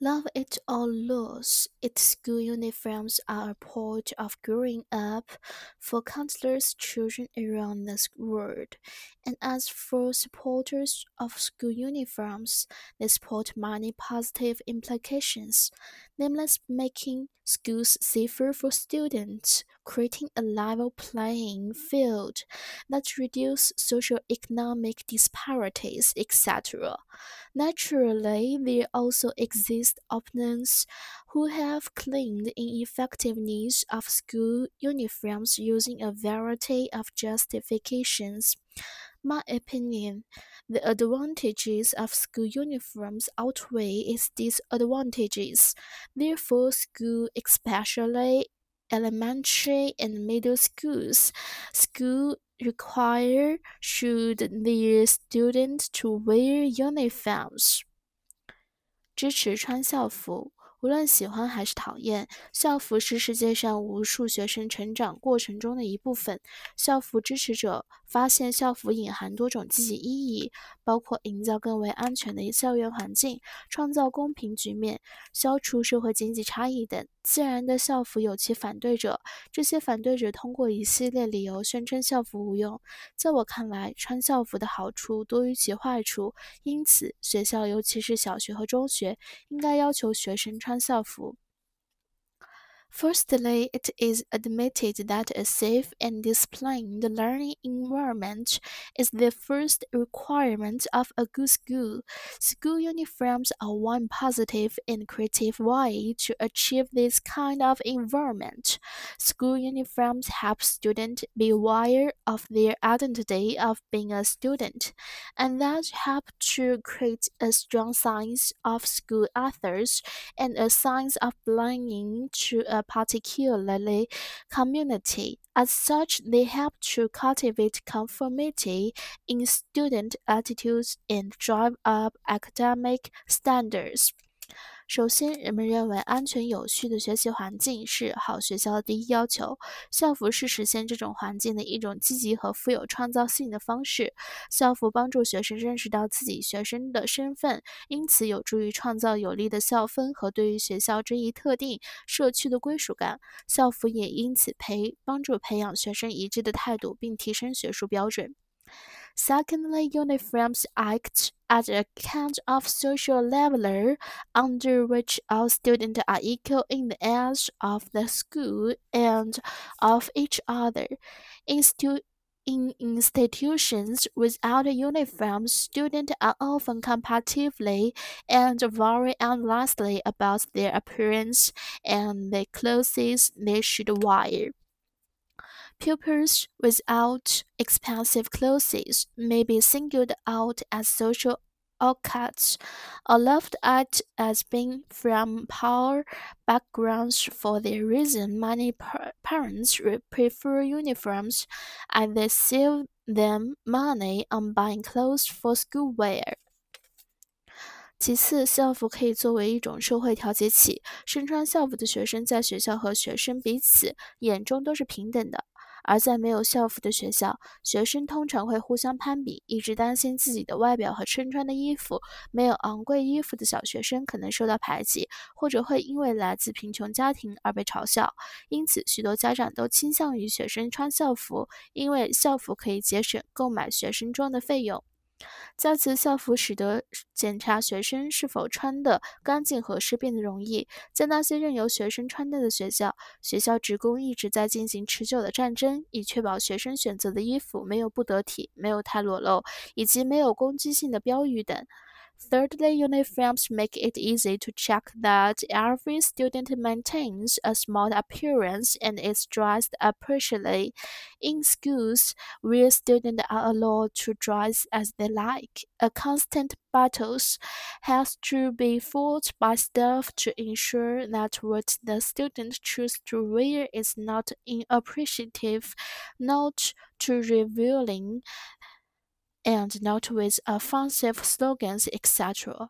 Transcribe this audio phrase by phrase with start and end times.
[0.00, 5.32] Love it or lose it, school uniforms are a part of growing up
[5.78, 8.76] for countless children around the world.
[9.24, 12.66] And as for supporters of school uniforms,
[13.00, 15.70] they support many positive implications,
[16.18, 22.40] namely making schools safer for students, creating a level playing field
[22.90, 26.96] that reduce socio-economic disparities, etc.
[27.54, 30.86] Naturally, there also exist opponents
[31.28, 38.56] who have claimed ineffectiveness of school uniforms using a variety of justifications.
[39.22, 40.24] My opinion,
[40.68, 45.74] the advantages of school uniforms outweigh its disadvantages.
[46.14, 48.46] Therefore, school, especially
[48.90, 51.30] elementary and middle schools,
[51.72, 57.80] school require should their students to wear uniforms.
[59.14, 60.52] 支持穿校服。
[60.80, 66.38] 无论喜欢还是讨厌，校服是世界上无数学生成长过程中的一部分。
[66.76, 70.52] 校服支持者发现，校服隐含多种积极意义，
[70.84, 75.00] 包括营造更为安全的校园环境、创造公平局面、
[75.32, 77.08] 消除社会经济差异等。
[77.26, 82.80] 自然的，校服有其反对者，这些反对者通过一系列理由宣称校服无用。
[83.16, 90.60] 在我看来，穿校服的好处多于其坏处，因此学校，尤其是小学和中学，应该要求学生。
[90.60, 91.36] 穿校服。
[92.88, 98.58] Firstly, it is admitted that a safe and disciplined learning environment
[98.98, 102.00] is the first requirement of a good school.
[102.40, 108.78] School uniforms are one positive and creative way to achieve this kind of environment.
[109.18, 114.94] School uniforms help students be aware of their identity of being a student,
[115.36, 120.00] and that help to create a strong sense of school ethos
[120.38, 124.08] and a sense of belonging to a particularly
[124.50, 125.38] community.
[125.54, 128.92] As such, they help to cultivate conformity
[129.26, 134.12] in student attitudes and drive up academic standards.
[134.88, 139.58] 首先，人们认为安全有序的学习环境是好学校的第一要求。
[139.90, 144.14] 校服是实现这种环境的一种积极和富有创造性的方式。
[144.48, 153.18] 校服帮助学生认识到自己学生的身份，因此有助于创造有力的校风和对于学校这一特定社区的归属感。
[153.48, 158.36] 校服也因此培帮助培养学生一致的态度，并提升学术标准。
[159.16, 163.98] Secondly, uniforms act as a kind of social leveler
[164.34, 169.38] under which all students are equal in the eyes of the school and
[169.80, 170.86] of each other.
[171.46, 171.62] In,
[172.46, 177.94] in institutions without uniforms, students are often comparatively
[178.28, 181.52] and very unlessly about their appearance
[181.84, 184.50] and the clothes they should wear.
[185.79, 191.39] Pupils without expensive clothes may be singled out as social
[191.79, 192.59] outcasts
[193.09, 196.05] or laughed at as being from poor
[196.45, 197.23] backgrounds.
[197.23, 198.71] For their reason, many
[199.23, 199.81] parents
[200.11, 201.47] prefer uniforms
[201.91, 206.35] as they save them money on buying clothes for school wear.
[207.99, 210.81] 其次，校服可以作为一种社会调节器。
[211.05, 215.45] 身穿校服的学生在学校和学生彼此眼中都是平等的。
[215.86, 222.00] 而在没有校服的学校，学生通常会互相攀比，一直担心自己的外表和身穿的衣服。
[222.32, 228.12] 没有昂贵衣服的小学生可能受到排挤，或者会因为来自贫穷家庭而被嘲笑。
[228.48, 234.82] 因此，许多家长都倾向于学生穿校服，因为校服可以节省购买学生装的费用。
[235.56, 240.68] 再次，校服使得检查学生是否穿的干净合适变得容易。
[240.92, 249.42] 在那些任由学生穿戴的学校，学校职工一直在进行持久的战争，以确保学生选择的衣服没有不得体、没有太裸露，
[249.74, 251.66] 以及没有攻击性的标语等。
[252.18, 259.26] Thirdly, uniforms make it easy to check that every student maintains a smart appearance and is
[259.26, 260.72] dressed appropriately.
[261.20, 267.18] In schools, where students are allowed to dress as they like, a constant battle
[267.82, 273.68] has to be fought by staff to ensure that what the student chooses to wear
[273.72, 275.74] is not inappreciative,
[276.18, 278.22] not too revealing
[279.45, 282.69] and not with offensive slogans, etc.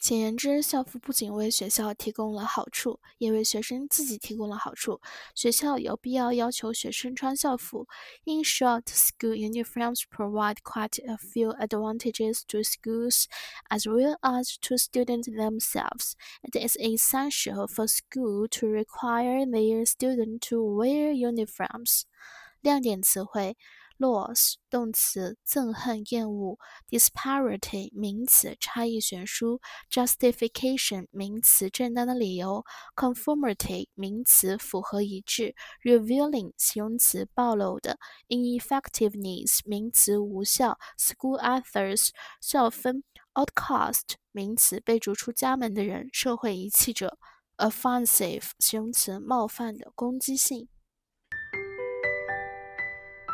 [0.00, 5.00] 简言之，校服不仅为学校提供了好处，也为学生自己提供了好处。
[5.32, 7.86] 学校有必要要求学生穿校服。
[8.24, 13.26] In short, school uniforms provide quite a few advantages to schools
[13.68, 16.14] as well as to students themselves.
[16.42, 22.02] It is essential for school to require their students to wear uniforms.
[22.60, 23.56] 亮点词汇
[23.97, 26.57] loss 动词，憎恨、厌恶
[26.89, 29.59] ；disparity 名词，差异悬殊
[29.91, 32.63] ；justification 名词，正当的理由
[32.95, 37.97] ；conformity 名词，符合一致；revealing 形容词，暴露的
[38.27, 42.09] ；ineffectiveness 名词，无效；school ethos
[42.41, 43.03] 校风
[43.33, 47.17] ；outcast 名词，被逐出家门的人，社会遗弃者
[47.57, 50.67] ；offensive 形容词，冒犯的，攻击性。